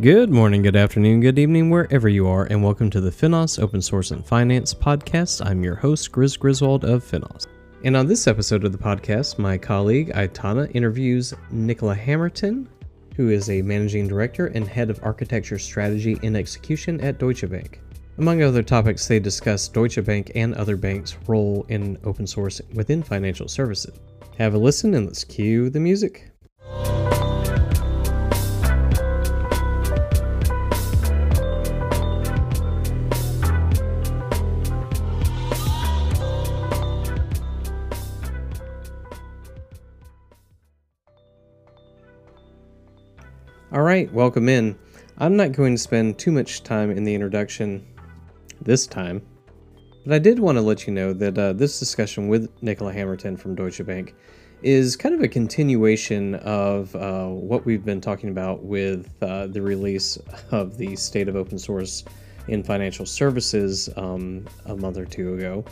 [0.00, 3.82] Good morning, good afternoon, good evening, wherever you are, and welcome to the Finos Open
[3.82, 5.44] Source and Finance Podcast.
[5.44, 7.46] I'm your host, Grizz Griswold of Finos.
[7.84, 12.66] And on this episode of the podcast, my colleague Aitana interviews Nicola Hammerton,
[13.14, 17.82] who is a managing director and head of architecture strategy and execution at Deutsche Bank.
[18.16, 23.02] Among other topics, they discuss Deutsche Bank and other banks' role in open source within
[23.02, 24.00] financial services.
[24.38, 26.30] Have a listen and let's cue the music.
[44.00, 44.78] Right, welcome in.
[45.18, 47.86] I'm not going to spend too much time in the introduction
[48.62, 49.20] this time,
[50.06, 53.36] but I did want to let you know that uh, this discussion with Nicola Hammerton
[53.36, 54.14] from Deutsche Bank
[54.62, 59.60] is kind of a continuation of uh, what we've been talking about with uh, the
[59.60, 60.16] release
[60.50, 62.02] of the State of Open Source
[62.48, 65.62] in Financial Services um, a month or two ago.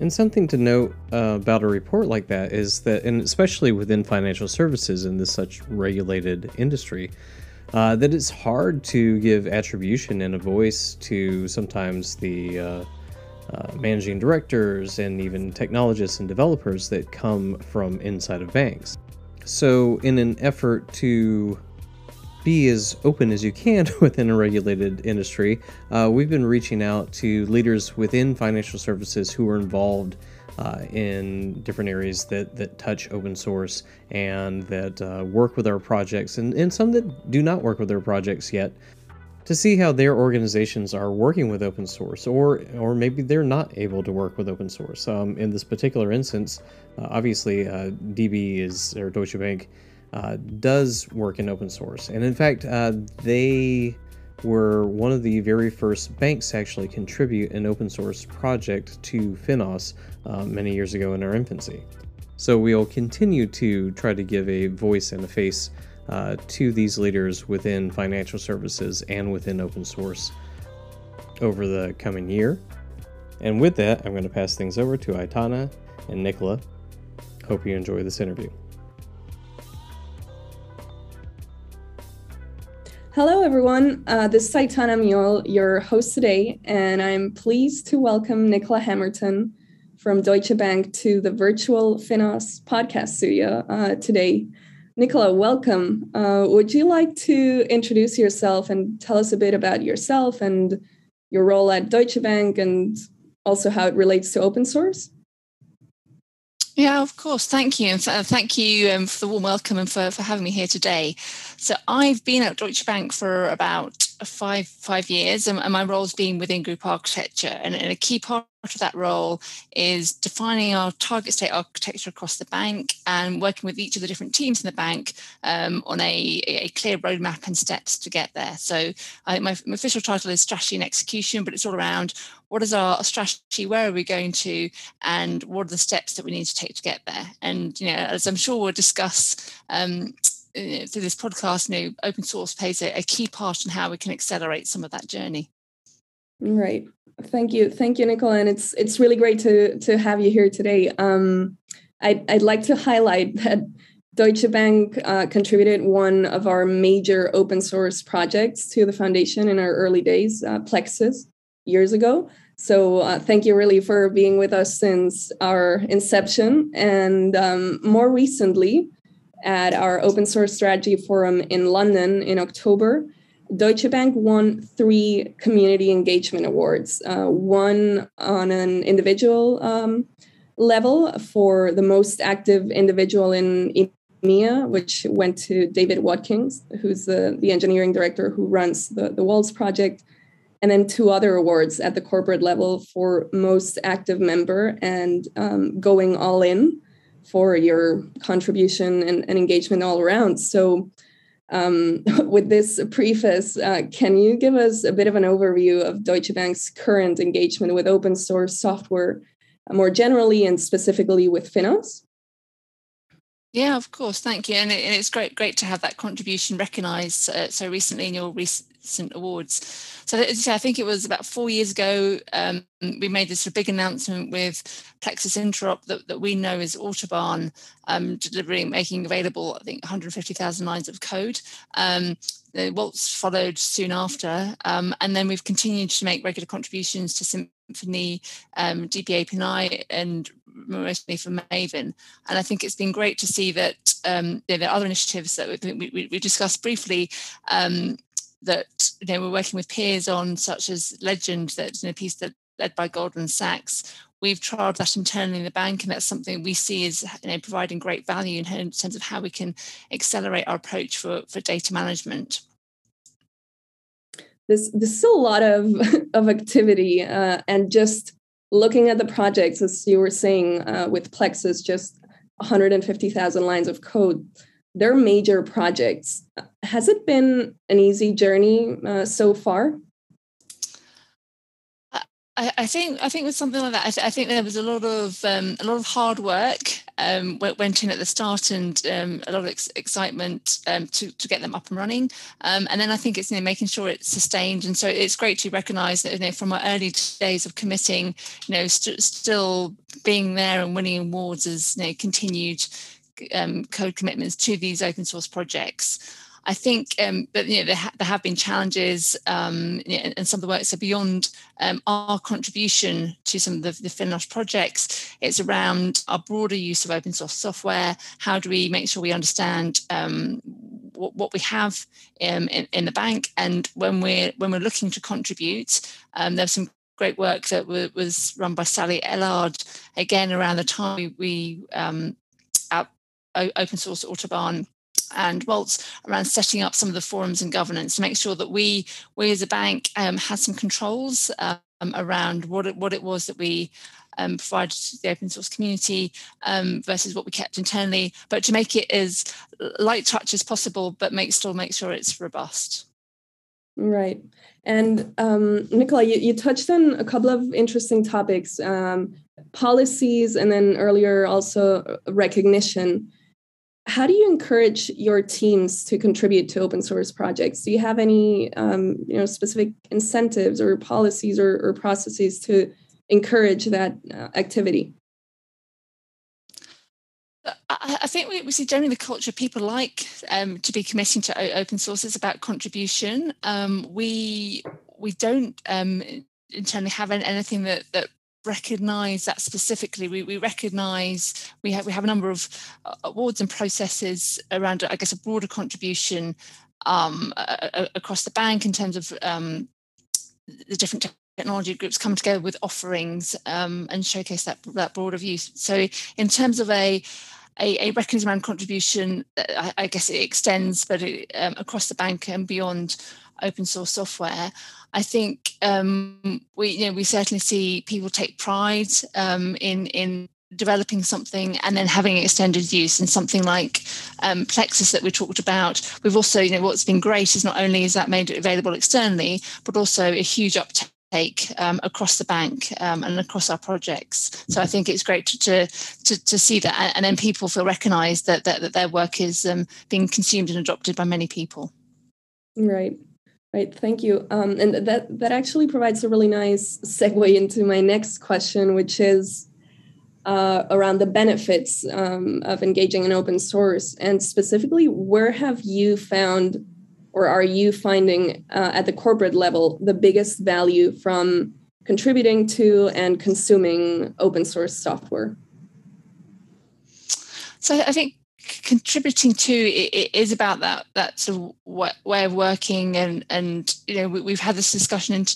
[0.00, 4.02] And something to note uh, about a report like that is that, and especially within
[4.02, 7.10] financial services in this such regulated industry,
[7.74, 12.84] uh, that it's hard to give attribution and a voice to sometimes the uh,
[13.52, 18.96] uh, managing directors and even technologists and developers that come from inside of banks.
[19.44, 21.58] So, in an effort to
[22.44, 25.60] be as open as you can within a regulated industry.
[25.90, 30.16] Uh, we've been reaching out to leaders within financial services who are involved
[30.58, 35.78] uh, in different areas that, that touch open source and that uh, work with our
[35.78, 38.72] projects, and, and some that do not work with our projects yet,
[39.44, 43.76] to see how their organizations are working with open source, or or maybe they're not
[43.76, 45.08] able to work with open source.
[45.08, 46.62] Um, in this particular instance,
[46.98, 49.68] uh, obviously, uh, DB is or Deutsche Bank
[50.12, 52.08] uh, does work in open source.
[52.08, 52.92] And in fact, uh,
[53.22, 53.96] they
[54.44, 59.36] were one of the very first banks to actually contribute an open source project to
[59.46, 59.94] Finos
[60.26, 61.82] uh, many years ago in our infancy.
[62.36, 65.70] So we'll continue to try to give a voice and a face
[66.08, 70.32] uh, to these leaders within financial services and within open source
[71.40, 72.58] over the coming year.
[73.40, 75.70] And with that, I'm going to pass things over to Aitana
[76.08, 76.60] and Nicola.
[77.46, 78.50] Hope you enjoy this interview.
[83.24, 84.02] Hello, everyone.
[84.08, 89.54] Uh, this is Aitana Myohl, your host today, and I'm pleased to welcome Nicola Hammerton
[89.96, 94.48] from Deutsche Bank to the virtual Finos podcast studio uh, today.
[94.96, 96.10] Nicola, welcome.
[96.14, 100.80] Uh, would you like to introduce yourself and tell us a bit about yourself and
[101.30, 102.96] your role at Deutsche Bank and
[103.46, 105.10] also how it relates to open source?
[106.74, 107.46] Yeah, of course.
[107.46, 107.88] Thank you.
[107.88, 111.16] And thank you um, for the warm welcome and for, for having me here today.
[111.58, 116.14] So I've been at Deutsche Bank for about five five years and, and my role's
[116.14, 119.40] been within group architecture and, and, a key part of that role
[119.74, 124.08] is defining our target state architecture across the bank and working with each of the
[124.08, 128.30] different teams in the bank um, on a, a clear roadmap and steps to get
[128.34, 128.92] there so
[129.26, 132.14] I, my, my official title is strategy and execution but it's all around
[132.48, 134.70] what is our strategy where are we going to
[135.02, 137.88] and what are the steps that we need to take to get there and you
[137.88, 140.14] know as i'm sure we'll discuss um,
[140.54, 143.90] uh, through this podcast, you know, open source plays a, a key part in how
[143.90, 145.50] we can accelerate some of that journey.
[146.42, 146.84] Right.
[147.22, 148.32] Thank you, thank you, Nicole.
[148.32, 150.90] and it's it's really great to to have you here today.
[150.98, 151.56] Um,
[152.00, 153.60] I'd I'd like to highlight that
[154.14, 159.60] Deutsche Bank uh, contributed one of our major open source projects to the foundation in
[159.60, 161.28] our early days, uh, Plexus,
[161.64, 162.28] years ago.
[162.56, 168.10] So uh, thank you really for being with us since our inception, and um, more
[168.10, 168.88] recently,
[169.44, 173.06] at our open source strategy forum in London in October,
[173.56, 177.02] Deutsche Bank won three community engagement awards.
[177.04, 180.06] Uh, one on an individual um,
[180.56, 183.90] level for the most active individual in
[184.24, 189.24] EMEA, which went to David Watkins, who's the, the engineering director who runs the, the
[189.24, 190.02] Waltz project.
[190.62, 195.80] And then two other awards at the corporate level for most active member and um,
[195.80, 196.80] going all in
[197.28, 200.38] for your contribution and, and engagement all around.
[200.38, 200.88] So,
[201.52, 206.02] um, with this preface, uh, can you give us a bit of an overview of
[206.02, 209.20] Deutsche Bank's current engagement with open source software
[209.70, 212.02] uh, more generally and specifically with Finos?
[213.52, 214.18] Yeah, of course.
[214.20, 218.06] Thank you, and, and it's great great to have that contribution recognised uh, so recently
[218.08, 218.32] in your
[218.82, 219.64] recent awards.
[220.06, 224.30] So I think it was about four years ago um, we made this big announcement
[224.30, 224.62] with
[225.00, 227.52] Plexus Interop that, that we know is Autobahn
[227.86, 231.40] um, delivering, making available, I think, 150,000 lines of code.
[231.74, 232.16] Um,
[232.54, 238.20] Waltz followed soon after, um, and then we've continued to make regular contributions to Symphony,
[238.56, 241.94] um, DB and mostly for Maven.
[242.28, 245.62] And I think it's been great to see that um, there are other initiatives that
[245.62, 247.10] we, we, we discussed briefly
[247.50, 247.96] um,
[248.42, 248.66] that
[249.00, 252.34] you know we're working with peers on, such as Legend, that's in a piece that
[252.58, 253.94] led by Goldman Sachs.
[254.20, 257.38] We've trialed that internally in the bank, and that's something we see as you know,
[257.38, 259.54] providing great value in terms of how we can
[259.90, 262.42] accelerate our approach for, for data management.
[264.46, 265.74] There's, there's still a lot of,
[266.14, 268.12] of activity, uh, and just
[268.52, 271.98] looking at the projects, as you were saying uh, with Plexus, just
[272.36, 274.24] 150,000 lines of code
[274.74, 276.24] they're major projects.
[276.62, 279.74] Has it been an easy journey uh, so far?
[282.34, 284.56] I, I, think I think with something like that, I, th- I think there was
[284.56, 286.60] a lot of um, a lot of hard work
[286.96, 291.12] um, went in at the start, and um, a lot of ex- excitement um, to
[291.12, 292.10] to get them up and running.
[292.40, 295.14] Um, and then I think it's you know, making sure it's sustained, and so it's
[295.14, 298.14] great to recognise that you know from our early days of committing,
[298.46, 302.64] you know, st- still being there and winning awards as you know continued
[303.32, 305.98] um, code commitments to these open source projects.
[306.44, 310.38] I think um, that you know, there, ha- there, have been challenges, um, and some
[310.38, 311.28] of the works are beyond
[311.60, 315.14] um, our contribution to some of the, the projects.
[315.20, 317.96] It's around our broader use of open source software.
[318.18, 320.42] How do we make sure we understand um,
[320.94, 321.86] what, what, we have
[322.20, 325.80] um, in, in, the bank, and when we're when we're looking to contribute,
[326.14, 329.56] um, there's some great work that was run by Sally Ellard
[329.96, 332.16] again around the time we, we um,
[333.34, 334.66] open source Autobahn
[335.14, 338.50] and Waltz around setting up some of the forums and governance to make sure that
[338.50, 341.60] we we as a bank um, had some controls um,
[341.94, 343.70] around what it, what it was that we
[344.18, 348.52] um, provided to the open source community um, versus what we kept internally, but to
[348.52, 349.24] make it as
[349.78, 352.86] light touch as possible, but make still make sure it's robust.
[353.76, 354.22] Right.
[354.64, 359.14] And um, Nicola, you, you touched on a couple of interesting topics um,
[359.52, 363.10] policies, and then earlier also recognition
[363.86, 367.98] how do you encourage your teams to contribute to open source projects do you have
[367.98, 372.72] any um, you know specific incentives or policies or, or processes to
[373.08, 374.94] encourage that uh, activity
[377.68, 381.56] I think we, we see generally the culture people like um, to be committing to
[381.56, 383.34] open source is about contribution.
[383.42, 384.62] Um, we
[384.96, 386.02] we don't um,
[386.50, 388.08] internally have anything that that
[388.44, 390.08] recognize that specifically.
[390.08, 392.48] We, we recognize we have we have a number of
[392.84, 396.34] uh, awards and processes around i guess a broader contribution
[396.86, 397.32] um,
[397.94, 399.68] across the bank in terms of um,
[400.68, 405.38] the different technology groups come together with offerings um, and showcase that that broader view.
[405.38, 407.02] So in terms of a
[407.60, 411.88] a, a recognition around contribution, uh, I, I, guess it extends, but it, um, across
[411.88, 412.96] the bank and beyond
[413.42, 414.52] open source software.
[414.94, 420.28] I think um, we you know we certainly see people take pride um, in in
[420.56, 423.82] developing something and then having extended use in something like
[424.22, 425.80] um, Plexus that we talked about.
[426.02, 429.40] We've also, you know, what's been great is not only is that made available externally,
[429.64, 434.44] but also a huge uptake um, across the bank um, and across our projects.
[434.48, 435.66] So I think it's great to to,
[436.04, 439.44] to, to see that, and then people feel recognised that, that, that their work is
[439.46, 441.72] um, being consumed and adopted by many people.
[442.56, 442.96] Right.
[443.52, 444.26] Right, thank you.
[444.30, 448.98] Um, and that that actually provides a really nice segue into my next question, which
[448.98, 449.46] is
[450.24, 455.98] uh, around the benefits um, of engaging in open source, and specifically, where have you
[455.98, 456.64] found,
[457.12, 461.52] or are you finding uh, at the corporate level, the biggest value from
[461.84, 465.36] contributing to and consuming open source software?
[467.58, 468.14] So I think
[468.62, 473.96] contributing to it, is about that that sort of way of working and and you
[473.96, 475.26] know we, have had this discussion in,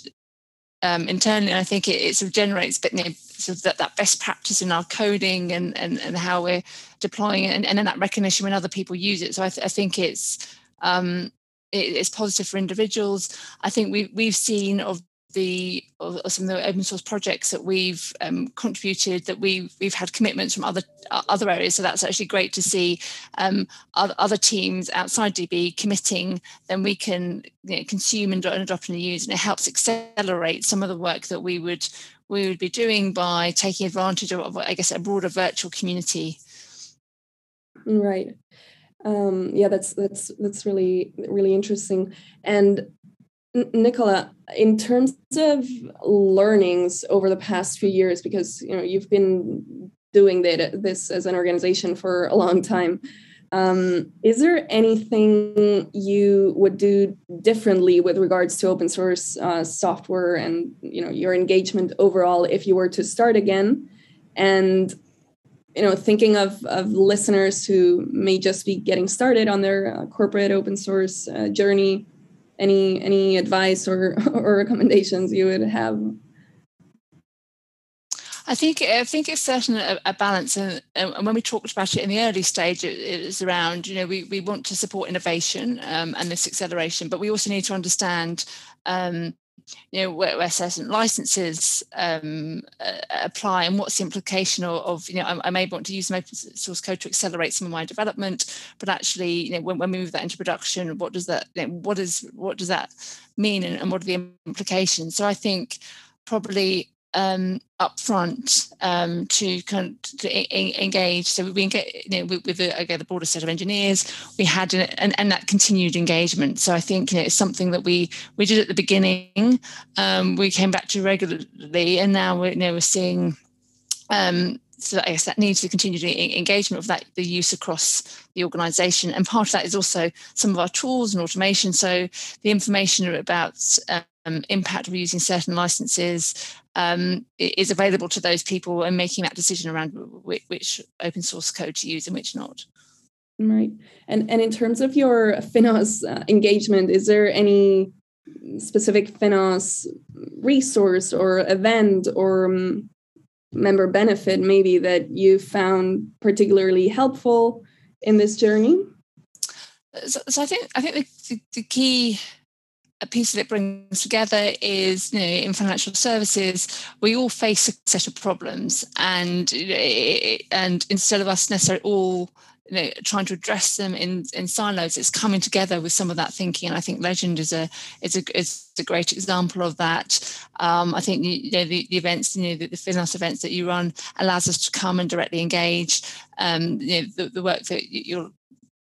[0.82, 3.62] um, internally and I think it, it sort of generates but you know, sort of
[3.64, 6.62] that, that best practice in our coding and and, and how we're
[7.00, 9.34] deploying it and, and then that recognition when other people use it.
[9.34, 11.32] So I, th- I think it's um,
[11.72, 13.36] it, it's positive for individuals.
[13.62, 15.02] I think we we've seen of
[15.36, 19.94] the or, some of the open source projects that we've um, contributed that we've we've
[19.94, 22.98] had commitments from other uh, other areas so that's actually great to see
[23.38, 28.62] um, other, other, teams outside DB committing then we can you know, consume and, and
[28.62, 31.86] adopt and use and it helps accelerate some of the work that we would
[32.28, 36.38] we would be doing by taking advantage of I guess a broader virtual community
[37.86, 38.34] Right.
[39.04, 42.12] Um, yeah, that's that's that's really really interesting.
[42.42, 42.88] And
[43.72, 45.66] Nicola, in terms of
[46.04, 51.34] learnings over the past few years, because you know you've been doing this as an
[51.34, 53.00] organization for a long time,
[53.52, 60.34] um, is there anything you would do differently with regards to open source uh, software
[60.34, 63.88] and you know your engagement overall if you were to start again?
[64.36, 64.94] And
[65.74, 70.06] you know, thinking of of listeners who may just be getting started on their uh,
[70.06, 72.06] corporate open source uh, journey,
[72.58, 75.98] any any advice or or recommendations you would have
[78.48, 81.96] I think I think it's certainly a, a balance, and, and, when we talked about
[81.96, 84.76] it in the early stage, it, it was around you know we we want to
[84.76, 88.44] support innovation um, and this acceleration, but we also need to understand.
[88.84, 89.34] Um,
[89.90, 95.08] you know where, where certain licenses um, uh, apply and what's the implication of, of
[95.08, 97.66] you know I, I, may want to use some open source code to accelerate some
[97.66, 98.44] of my development
[98.78, 101.66] but actually you know when, when we move that into production what does that you
[101.66, 102.94] know, what is what does that
[103.36, 105.16] mean and, and what are the implications?
[105.16, 105.78] So i think
[106.24, 111.26] probably um, upfront um, to of, to engage.
[111.26, 114.12] So we engage you know, with, with the, again, the broader set of engineers.
[114.38, 116.58] We had an, and, and that continued engagement.
[116.58, 119.60] So I think you know, it's something that we we did at the beginning.
[119.96, 123.36] Um, we came back to regularly, and now we're you know, we're seeing.
[124.08, 128.02] Um, so I guess that needs to continue to engagement of that the use across
[128.34, 132.08] the organization and part of that is also some of our tools and automation so
[132.42, 133.56] the information about
[134.26, 139.34] um, impact of using certain licenses um, is available to those people and making that
[139.34, 139.90] decision around
[140.22, 142.64] which, which, open source code to use and which not.
[143.38, 143.70] Right.
[144.08, 147.92] And, and in terms of your FinOS uh, engagement, is there any
[148.58, 149.86] specific FinOS
[150.40, 152.90] resource or event or um,
[153.52, 157.62] member benefit maybe that you found particularly helpful
[158.02, 158.82] in this journey?
[160.06, 162.20] So, so I think I think the, the, the key
[163.00, 167.68] a piece that it brings together is you know in financial services we all face
[167.68, 169.52] a set of problems and
[170.50, 172.30] and instead of us necessarily all
[172.70, 176.16] you know trying to address them in in silos it's coming together with some of
[176.16, 176.68] that thinking.
[176.68, 177.68] And i think legend is a
[178.00, 180.38] is a is a great example of that.
[180.60, 183.52] Um, i think you know the, the events you know the, the FinOS events that
[183.52, 186.02] you run allows us to come and directly engage.
[186.38, 188.30] Um, you know the, the work that you're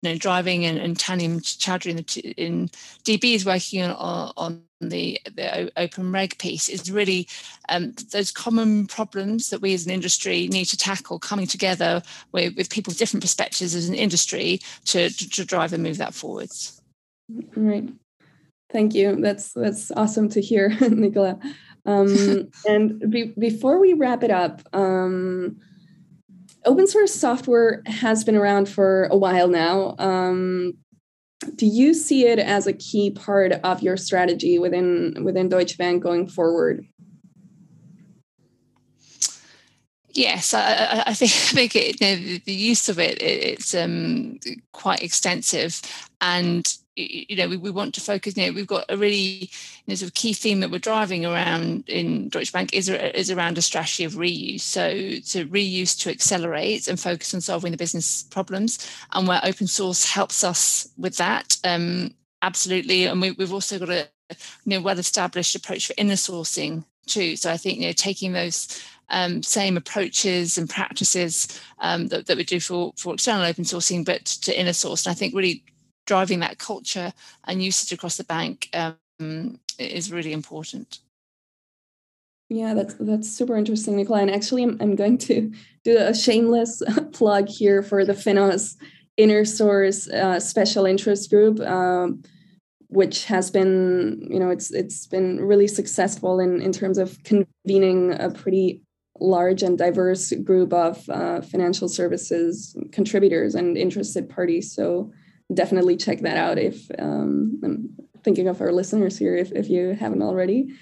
[0.03, 2.67] know, driving and, and Tanim Chowdhury in, in,
[3.03, 7.27] DB is working on, on the, the open reg piece is really
[7.69, 12.55] um, those common problems that we as an industry need to tackle coming together with,
[12.55, 16.13] with people with different perspectives as an industry to, to, to drive and move that
[16.13, 16.81] forwards.
[17.55, 17.89] Right.
[18.71, 19.17] Thank you.
[19.17, 21.39] That's that's awesome to hear, Nicola.
[21.85, 25.59] Um, and be, before we wrap it up, um,
[26.65, 29.95] open source software has been around for a while now.
[29.97, 30.73] Um,
[31.55, 36.03] do you see it as a key part of your strategy within within Deutsche Bank
[36.03, 36.85] going forward?
[40.13, 43.73] Yes, I, I, think I think it, you know, the use of it, it it's
[43.73, 44.39] um,
[44.71, 45.81] quite extensive,
[46.19, 48.35] and you know we, we want to focus.
[48.35, 51.25] You know, we've got a really you know, sort of key theme that we're driving
[51.25, 54.61] around in Deutsche Bank is is around a strategy of reuse.
[54.61, 59.67] So to reuse to accelerate and focus on solving the business problems, and where open
[59.67, 63.05] source helps us with that, um, absolutely.
[63.05, 64.07] And we, we've also got a
[64.65, 67.37] you know well established approach for inner sourcing too.
[67.37, 72.37] So I think you know taking those um, same approaches and practices um, that, that
[72.37, 75.05] we do for, for external open sourcing, but to inner source.
[75.05, 75.63] And I think really
[76.07, 77.13] driving that culture
[77.45, 80.99] and usage across the bank um, is really important.
[82.49, 84.19] Yeah, that's that's super interesting, Nicola.
[84.19, 85.53] And actually, I'm, I'm going to
[85.85, 88.75] do a shameless plug here for the FinOS
[89.15, 92.23] Inner Source uh, Special Interest Group, um,
[92.89, 98.13] which has been, you know, it's it's been really successful in in terms of convening
[98.19, 98.81] a pretty
[99.19, 104.73] large and diverse group of uh, financial services contributors and interested parties.
[104.73, 105.11] So
[105.53, 107.89] definitely check that out if um, I'm
[108.23, 110.73] thinking of our listeners here if, if you haven't already.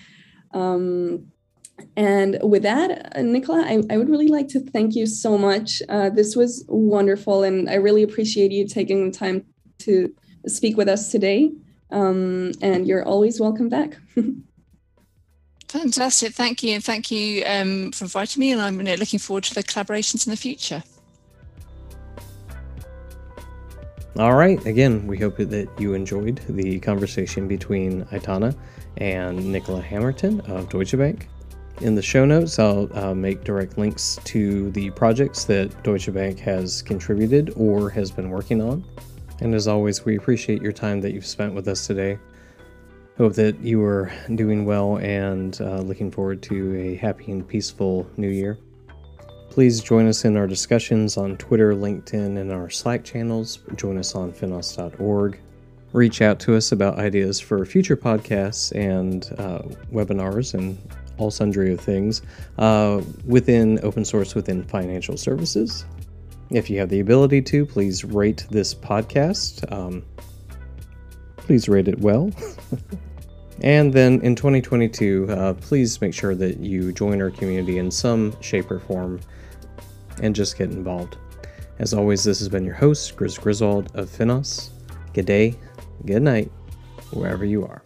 [0.54, 1.32] Um,
[1.96, 5.82] and with that, uh, Nicola, I, I, would really like to thank you so much.
[5.88, 9.46] Uh, this was wonderful, and I really appreciate you taking the time
[9.80, 10.14] to
[10.46, 11.52] speak with us today.
[11.92, 13.98] Um, and you're always welcome back.
[15.70, 16.34] Fantastic.
[16.34, 16.74] Thank you.
[16.74, 18.52] And thank you um, for inviting me.
[18.52, 20.84] And I'm looking forward to the collaborations in the future.
[24.18, 24.64] All right.
[24.66, 28.56] Again, we hope that you enjoyed the conversation between Aitana
[28.98, 31.30] and Nicola Hammerton of Deutsche Bank.
[31.82, 36.40] In the show notes, I'll uh, make direct links to the projects that Deutsche Bank
[36.40, 38.84] has contributed or has been working on.
[39.40, 42.18] And as always, we appreciate your time that you've spent with us today.
[43.20, 48.10] Hope that you are doing well and uh, looking forward to a happy and peaceful
[48.16, 48.58] new year.
[49.50, 53.60] Please join us in our discussions on Twitter, LinkedIn, and our Slack channels.
[53.76, 55.38] Join us on finos.org.
[55.92, 60.78] Reach out to us about ideas for future podcasts and uh, webinars and
[61.18, 62.22] all sundry of things
[62.58, 65.84] uh, within open source within financial services.
[66.52, 69.70] If you have the ability to, please rate this podcast.
[69.74, 70.06] Um,
[71.36, 72.32] please rate it well.
[73.62, 78.40] and then in 2022, uh, please make sure that you join our community in some
[78.42, 79.20] shape or form
[80.22, 81.18] and just get involved.
[81.80, 84.70] As always, this has been your host, Grizz Griswold of Finos.
[85.14, 85.56] Good day,
[86.06, 86.52] good night,
[87.12, 87.82] wherever you are.